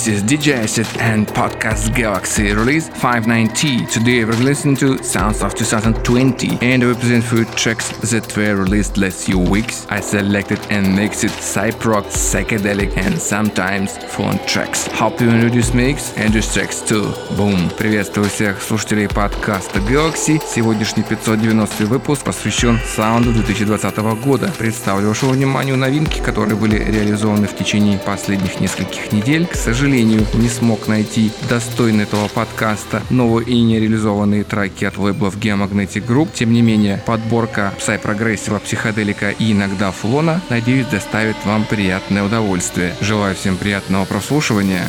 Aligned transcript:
This 0.00 0.22
is 0.22 0.22
DJ 0.22 0.54
Acid 0.54 0.86
and 0.98 1.28
Podcast 1.28 1.94
Galaxy 1.94 2.54
release 2.54 2.88
59T. 2.88 3.90
Today 3.90 4.24
we're 4.24 4.32
listening 4.32 4.74
to 4.76 4.96
Sounds 5.04 5.42
of 5.42 5.54
2020 5.54 6.56
and 6.62 6.82
we 6.82 6.94
present 6.94 7.22
few 7.22 7.44
tracks 7.44 7.92
that 8.10 8.34
were 8.34 8.56
released 8.56 8.96
last 8.96 9.26
few 9.26 9.38
weeks. 9.38 9.86
I 9.90 10.00
selected 10.00 10.58
and 10.70 10.96
mixed 10.96 11.24
it 11.24 11.32
cyprock, 11.32 12.04
psychedelic 12.04 12.96
and 12.96 13.20
sometimes 13.20 13.98
fun 13.98 14.38
tracks. 14.46 14.86
Hope 14.86 15.20
you 15.20 15.28
enjoy 15.28 15.50
this 15.50 15.74
mix 15.74 16.16
and 16.16 16.32
these 16.32 16.50
tracks 16.50 16.80
too. 16.80 17.12
Boom! 17.36 17.68
Приветствую 17.76 18.30
всех 18.30 18.62
слушателей 18.62 19.06
подкаста 19.06 19.80
Galaxy. 19.80 20.40
Сегодняшний 20.42 21.02
590 21.02 21.84
выпуск 21.84 22.24
посвящен 22.24 22.80
саунду 22.96 23.34
2020 23.34 23.98
года. 24.24 24.50
Представлю 24.56 25.08
вашему 25.08 25.32
вниманию 25.32 25.76
новинки, 25.76 26.20
которые 26.20 26.56
были 26.56 26.76
реализованы 26.76 27.46
в 27.46 27.54
течение 27.54 27.98
последних 27.98 28.60
нескольких 28.60 29.12
недель. 29.12 29.46
К 29.46 29.54
сожалению, 29.54 29.89
сожалению, 29.90 30.24
не 30.34 30.48
смог 30.48 30.86
найти 30.86 31.32
достойный 31.48 32.04
этого 32.04 32.28
подкаста 32.28 33.02
новые 33.10 33.48
и 33.48 33.60
нереализованные 33.60 34.44
треки 34.44 34.84
от 34.84 34.96
лейблов 34.98 35.36
Geomagnetic 35.36 36.06
Group. 36.06 36.28
Тем 36.32 36.52
не 36.52 36.62
менее, 36.62 37.02
подборка 37.06 37.74
псай-прогрессива, 37.76 38.60
психоделика 38.60 39.30
и 39.30 39.50
иногда 39.50 39.90
флона, 39.90 40.42
надеюсь, 40.48 40.86
доставит 40.86 41.34
вам 41.44 41.64
приятное 41.64 42.22
удовольствие. 42.22 42.94
Желаю 43.00 43.34
всем 43.34 43.56
приятного 43.56 44.04
прослушивания. 44.04 44.86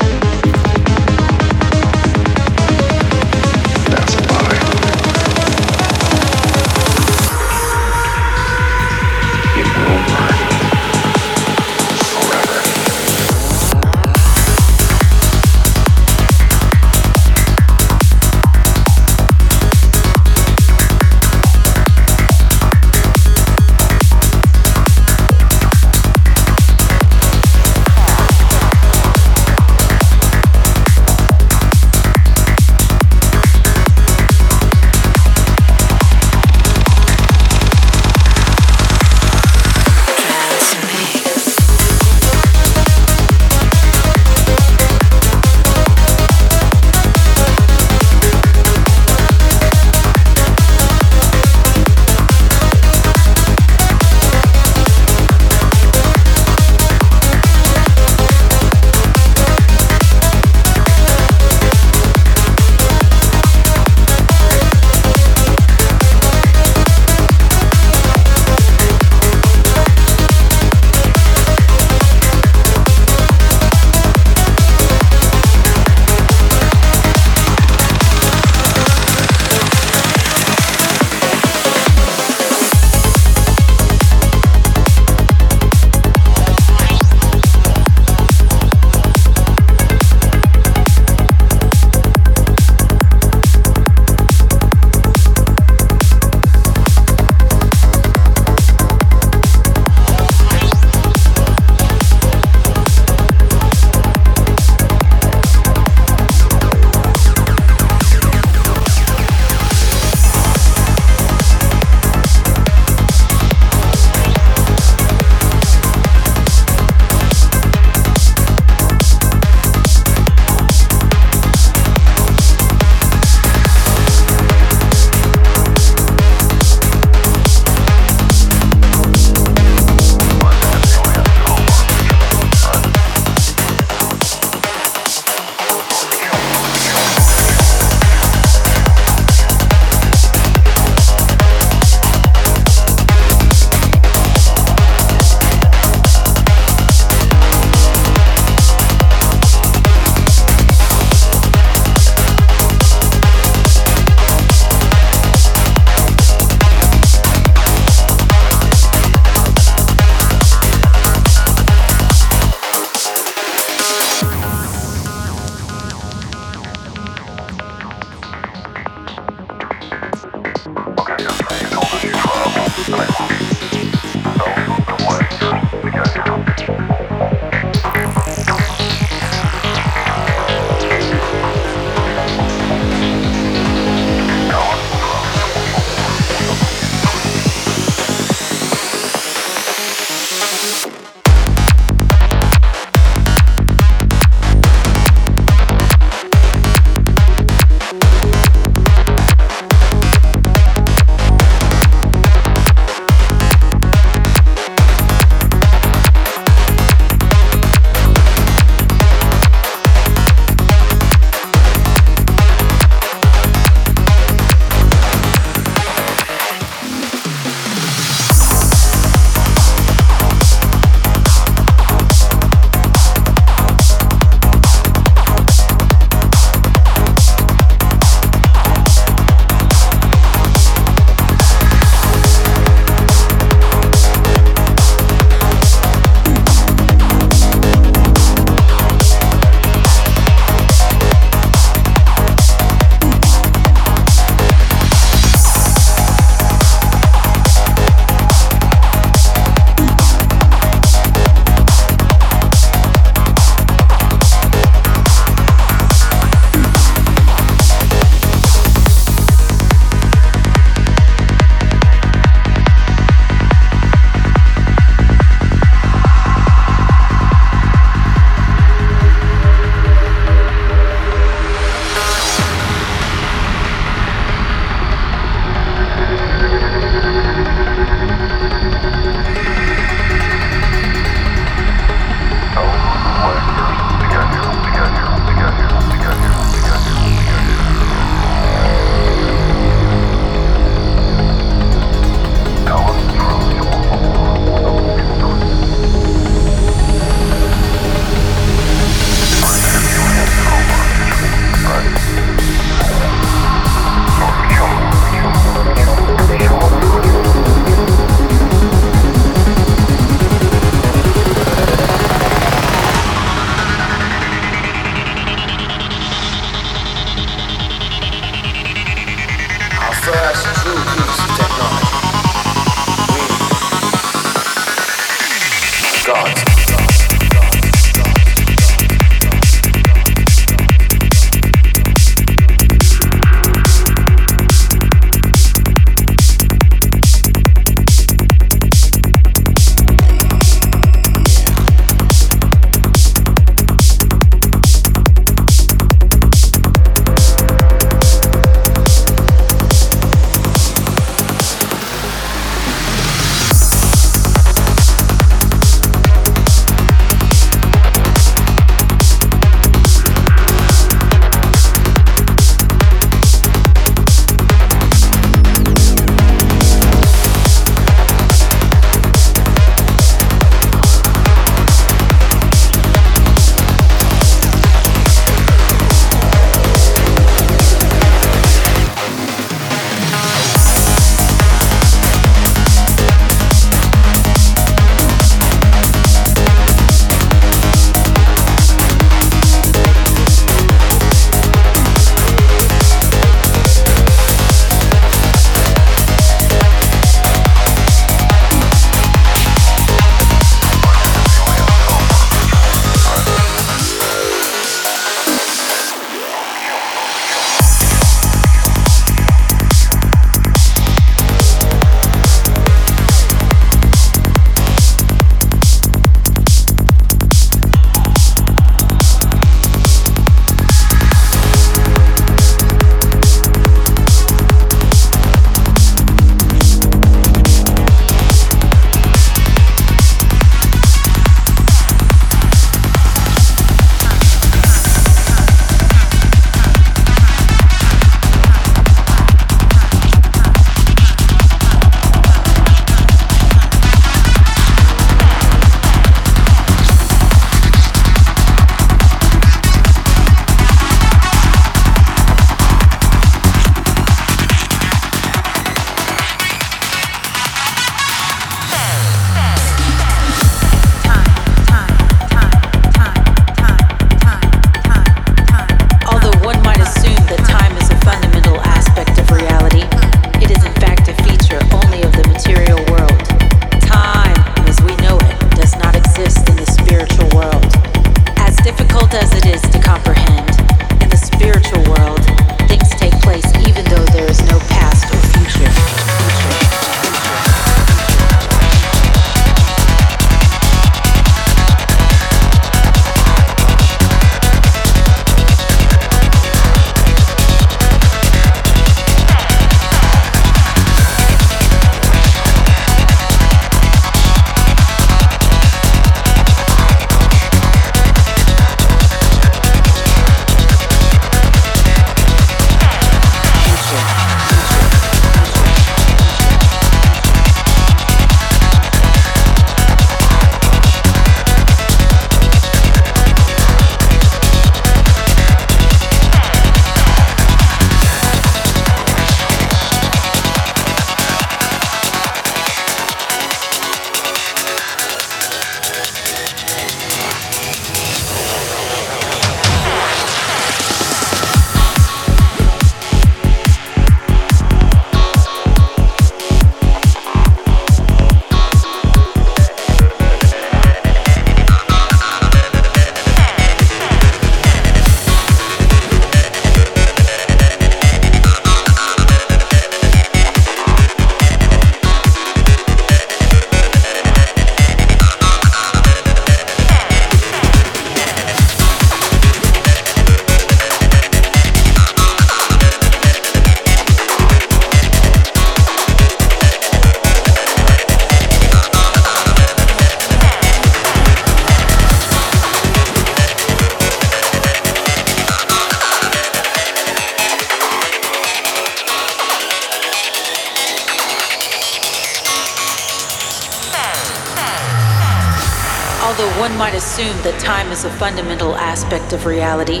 Assume 597.24 597.42
that 597.42 597.58
time 597.60 597.90
is 597.90 598.04
a 598.04 598.10
fundamental 598.10 598.74
aspect 598.76 599.32
of 599.32 599.46
reality, 599.46 600.00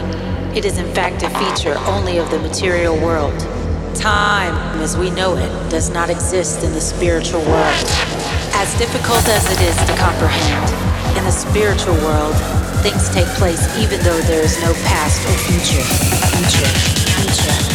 it 0.54 0.64
is 0.64 0.78
in 0.78 0.92
fact 0.94 1.22
a 1.22 1.30
feature 1.30 1.74
only 1.86 2.18
of 2.18 2.30
the 2.30 2.38
material 2.38 2.96
world. 2.96 3.38
Time, 3.94 4.54
as 4.80 4.96
we 4.98 5.10
know 5.10 5.36
it, 5.36 5.70
does 5.70 5.88
not 5.90 6.10
exist 6.10 6.64
in 6.64 6.72
the 6.72 6.80
spiritual 6.80 7.40
world. 7.40 7.84
As 8.60 8.76
difficult 8.78 9.26
as 9.28 9.50
it 9.50 9.60
is 9.62 9.76
to 9.86 9.96
comprehend, 9.96 11.16
in 11.16 11.24
the 11.24 11.30
spiritual 11.30 11.94
world, 12.04 12.34
things 12.82 13.08
take 13.10 13.28
place 13.38 13.62
even 13.78 14.00
though 14.00 14.20
there 14.22 14.42
is 14.42 14.60
no 14.60 14.74
past 14.84 15.24
or 15.24 15.36
future. 15.48 15.84
Future, 16.36 16.68
future. 17.16 17.73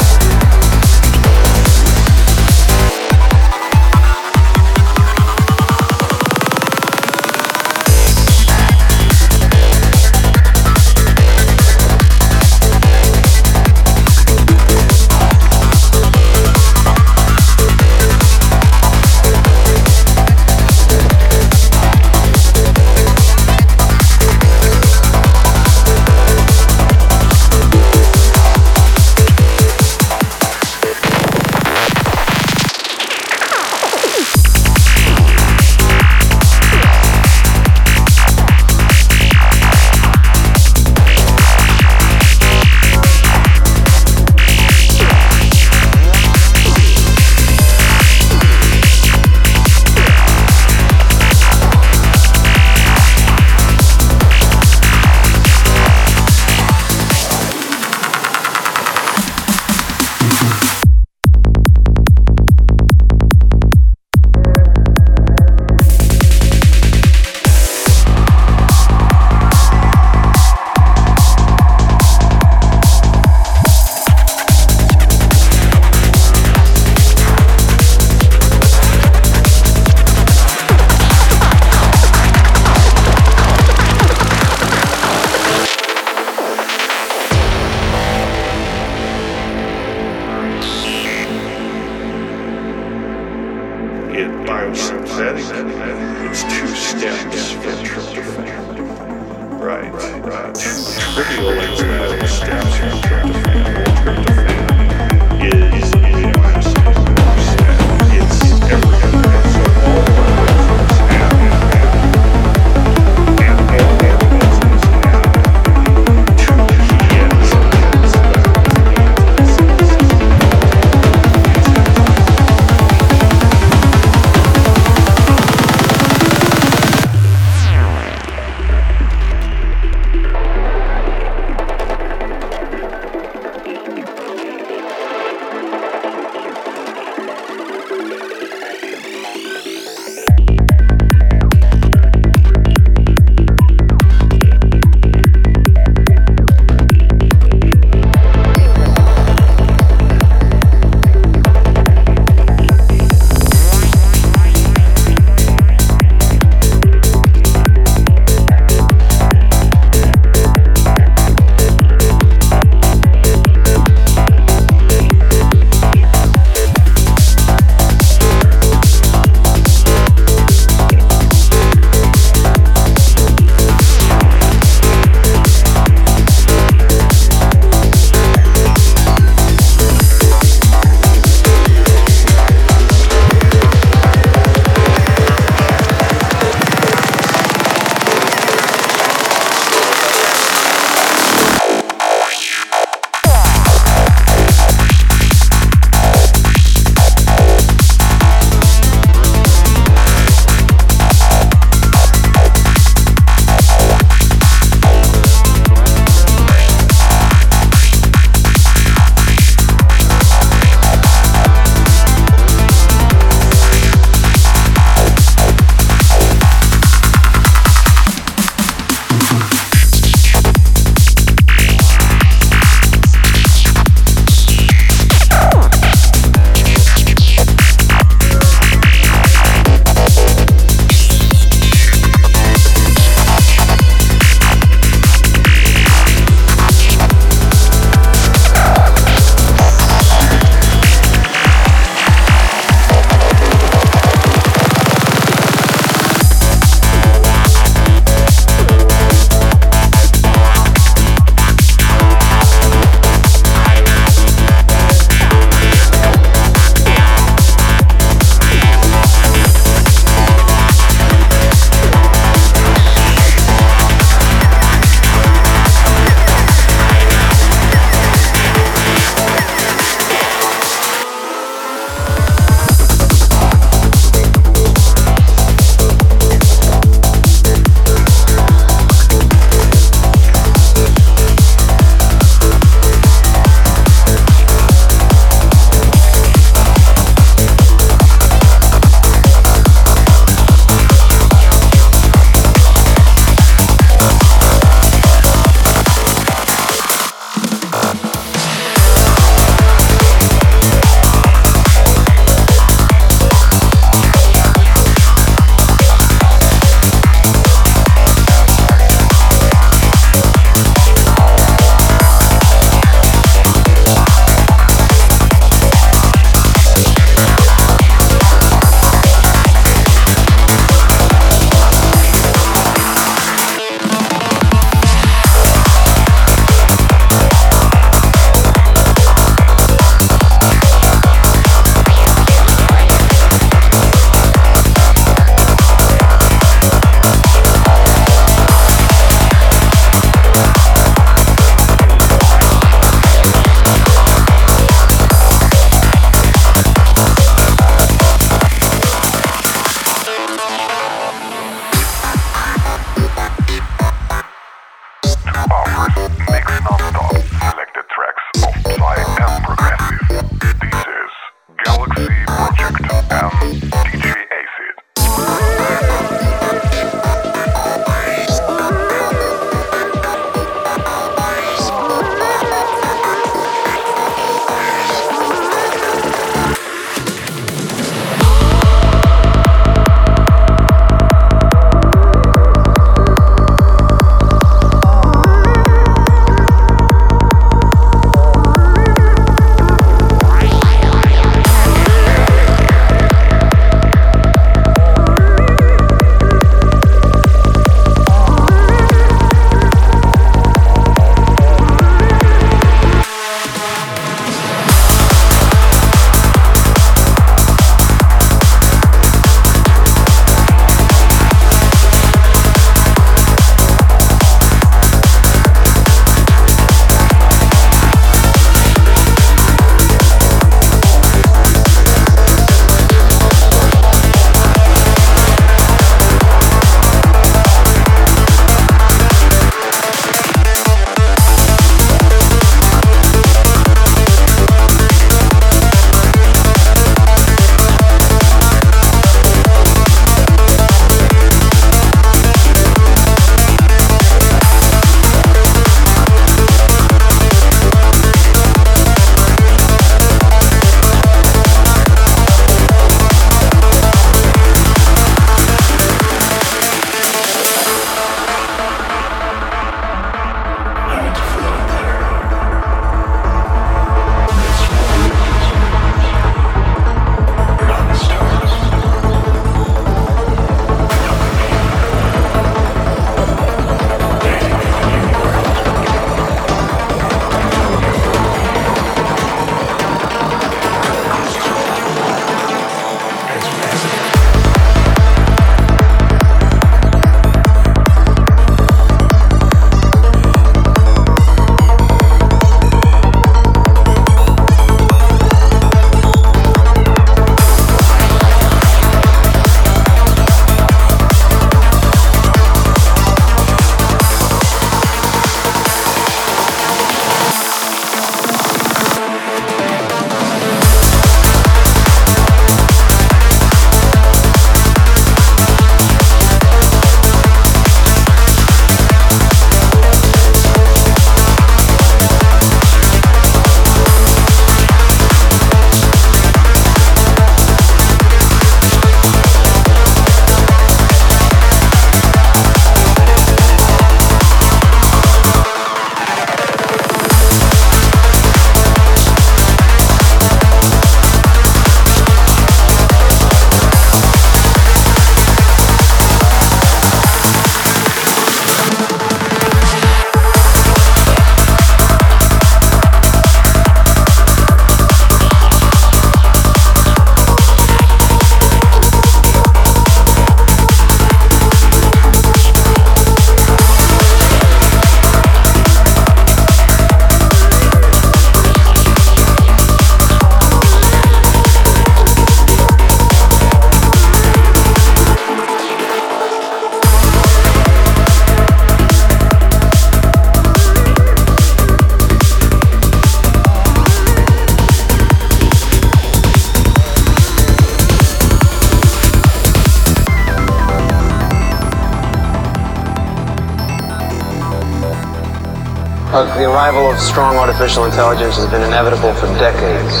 Strong 596.98 597.36
artificial 597.36 597.84
intelligence 597.84 598.36
has 598.36 598.46
been 598.50 598.62
inevitable 598.62 599.14
for 599.14 599.26
decades. 599.38 600.00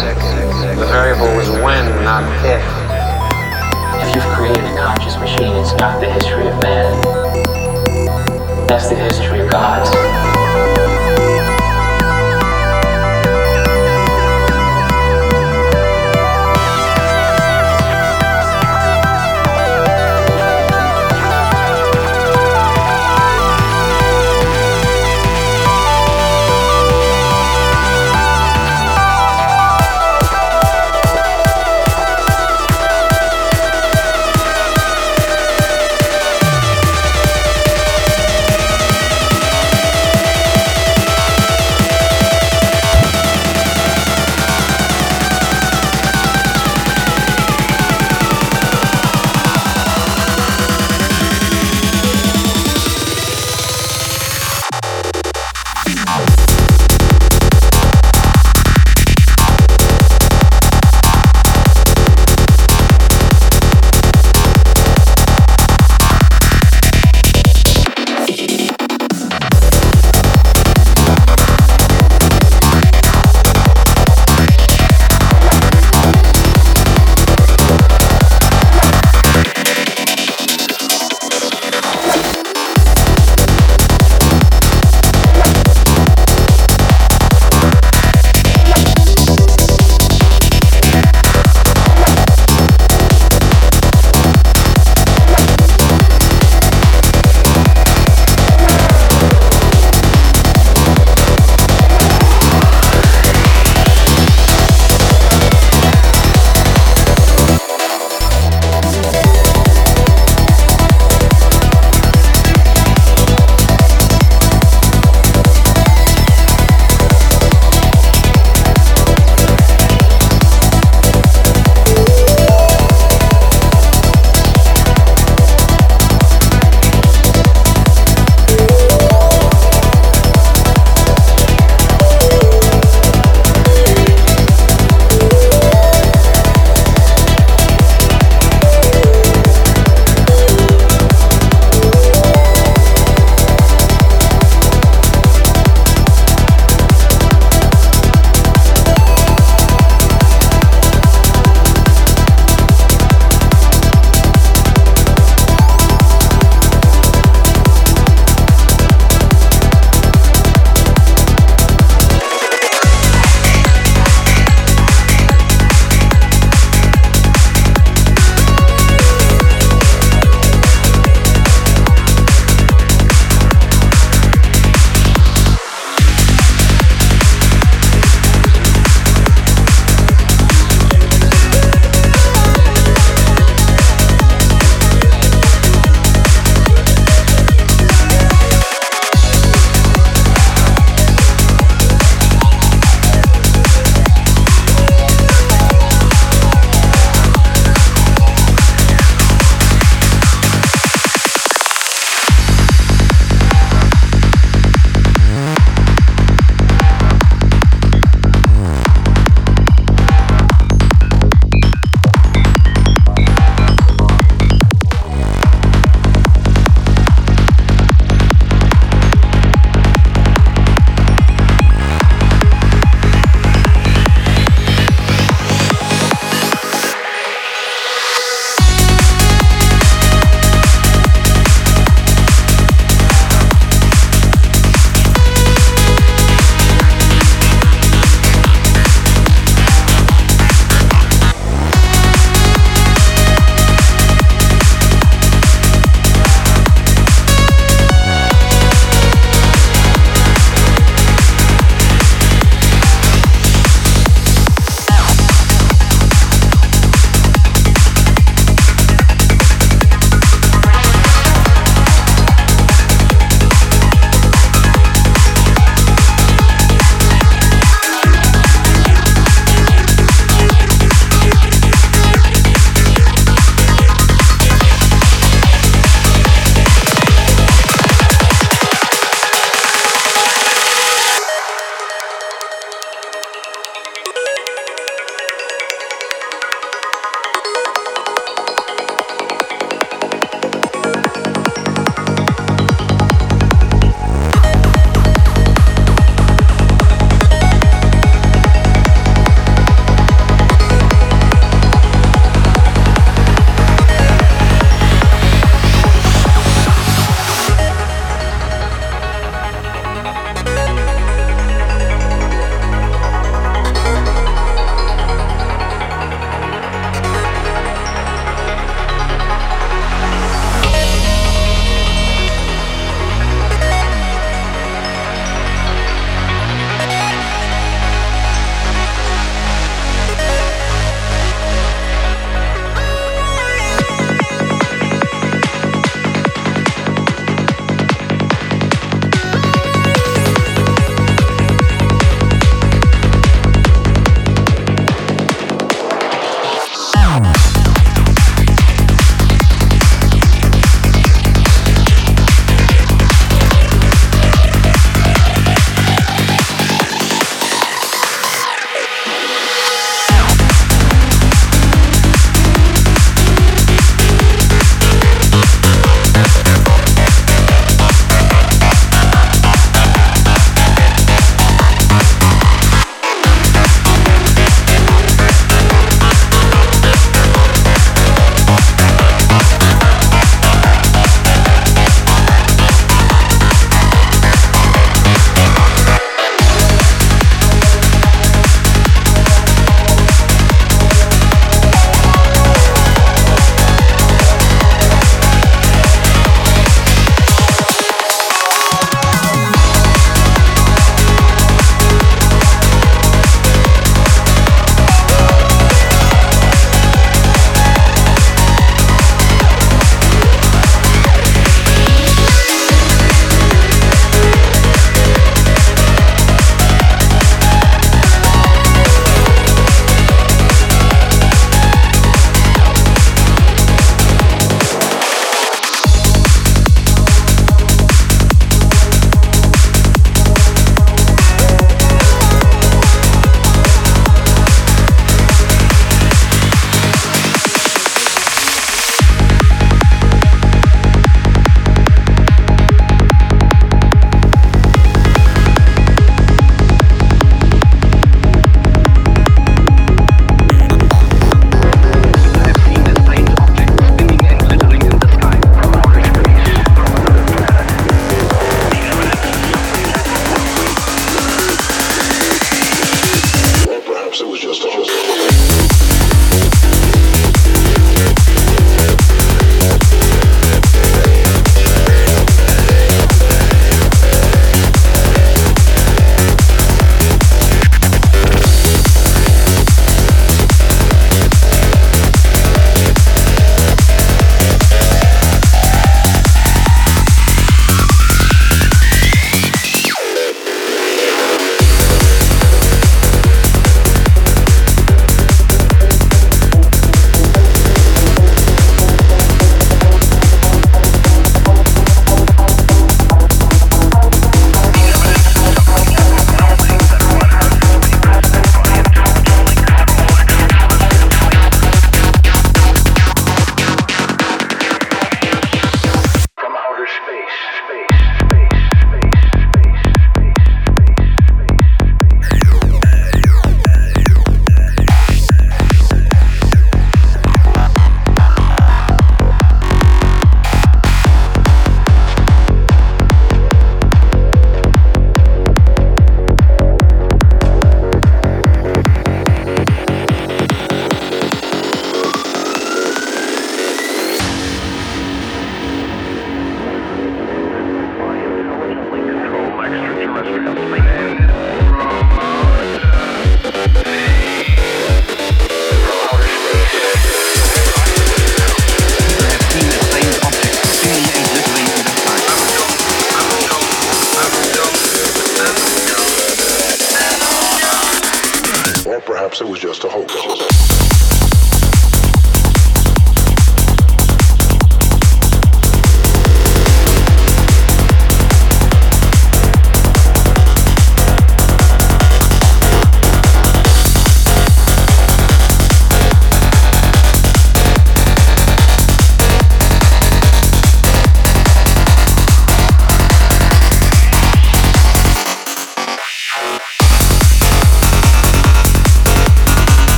The 0.78 0.86
variable 0.86 1.34
was 1.36 1.48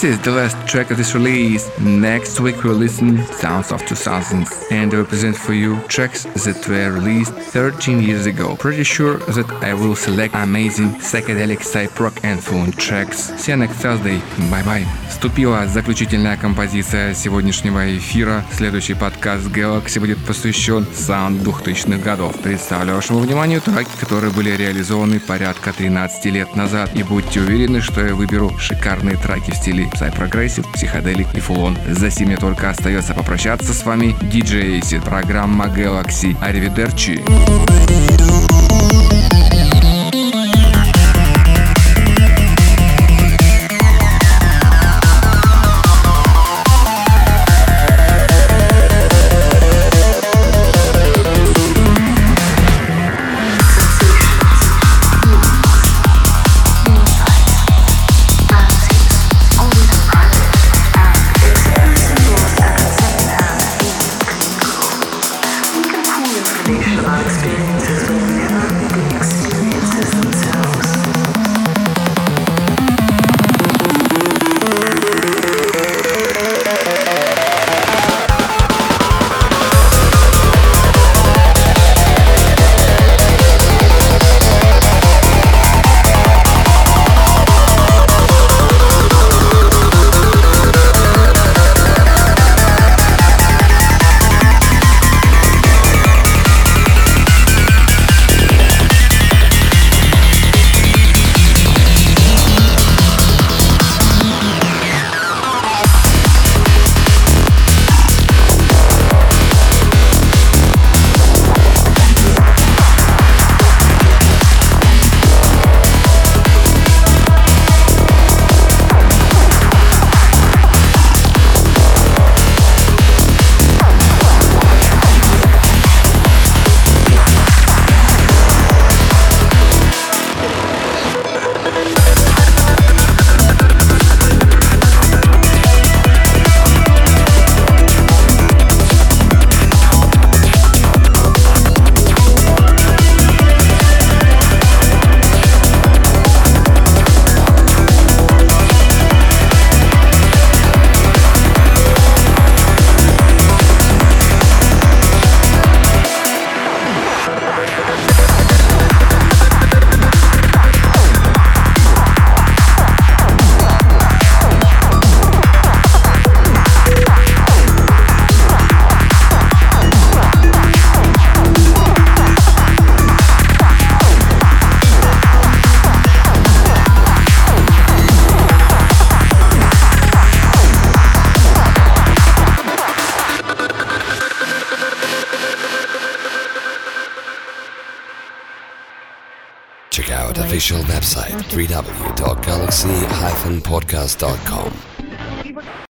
This 0.00 0.16
is 0.16 0.20
the 0.20 0.30
last 0.30 0.56
track 0.66 0.90
of 0.90 0.96
this 0.96 1.14
release. 1.14 1.68
Next 1.78 2.40
week 2.40 2.64
we'll 2.64 2.72
listen 2.72 3.22
Sounds 3.34 3.70
of 3.70 3.82
2000s 3.82 4.72
and 4.72 4.94
I 4.94 4.96
will 4.96 5.04
present 5.04 5.36
for 5.36 5.52
you 5.52 5.78
tracks 5.88 6.24
that 6.24 6.66
were 6.66 6.92
released 6.92 7.34
13 7.34 8.00
years 8.00 8.24
ago. 8.24 8.56
Pretty 8.56 8.82
sure 8.82 9.18
that 9.36 9.50
I 9.62 9.74
will 9.74 9.94
select 9.94 10.34
amazing 10.34 10.92
psychedelic 11.00 11.62
psy-prog 11.62 12.18
and 12.22 12.42
full-on 12.42 12.78
tracks. 12.78 13.30
See 13.38 13.52
you 13.52 13.58
next 13.58 13.76
Thursday. 13.82 14.22
Bye 14.50 14.62
bye. 14.62 14.86
Вступила 15.10 15.66
заключительная 15.66 16.38
композиция 16.38 17.12
сегодняшнего 17.12 17.94
эфира. 17.98 18.42
Следующий 18.56 18.94
подкаст 18.94 19.48
Galaxy 19.48 20.00
будет 20.00 20.16
посвящен 20.24 20.86
sound 20.94 21.42
2000-х 21.42 22.02
годов. 22.02 22.40
Представлю 22.40 22.94
вашему 22.94 23.18
вниманию 23.18 23.60
треки, 23.60 23.90
которые 24.00 24.32
были 24.32 24.56
реализованы 24.56 25.20
порядка 25.20 25.74
13 25.74 26.24
лет 26.26 26.56
назад. 26.56 26.88
И 26.94 27.02
будьте 27.02 27.40
уверены, 27.40 27.82
что 27.82 28.00
я 28.02 28.14
выберу 28.14 28.56
шикарные 28.58 29.18
треки 29.18 29.50
в 29.50 29.56
стиле 29.56 29.89
стилей 29.90 30.10
psy-progressive, 30.10 30.70
psychedelic 30.72 31.28
и 31.34 31.40
full-on. 31.40 31.76
За 31.88 32.10
сим 32.10 32.28
мне 32.28 32.36
только 32.36 32.70
остается 32.70 33.14
попрощаться 33.14 33.72
с 33.72 33.84
вами. 33.84 34.14
DJ 34.20 34.80
Acid, 34.80 35.04
программа 35.04 35.66
Galaxy. 35.66 36.36
Information 36.40 37.26
about 38.36 39.09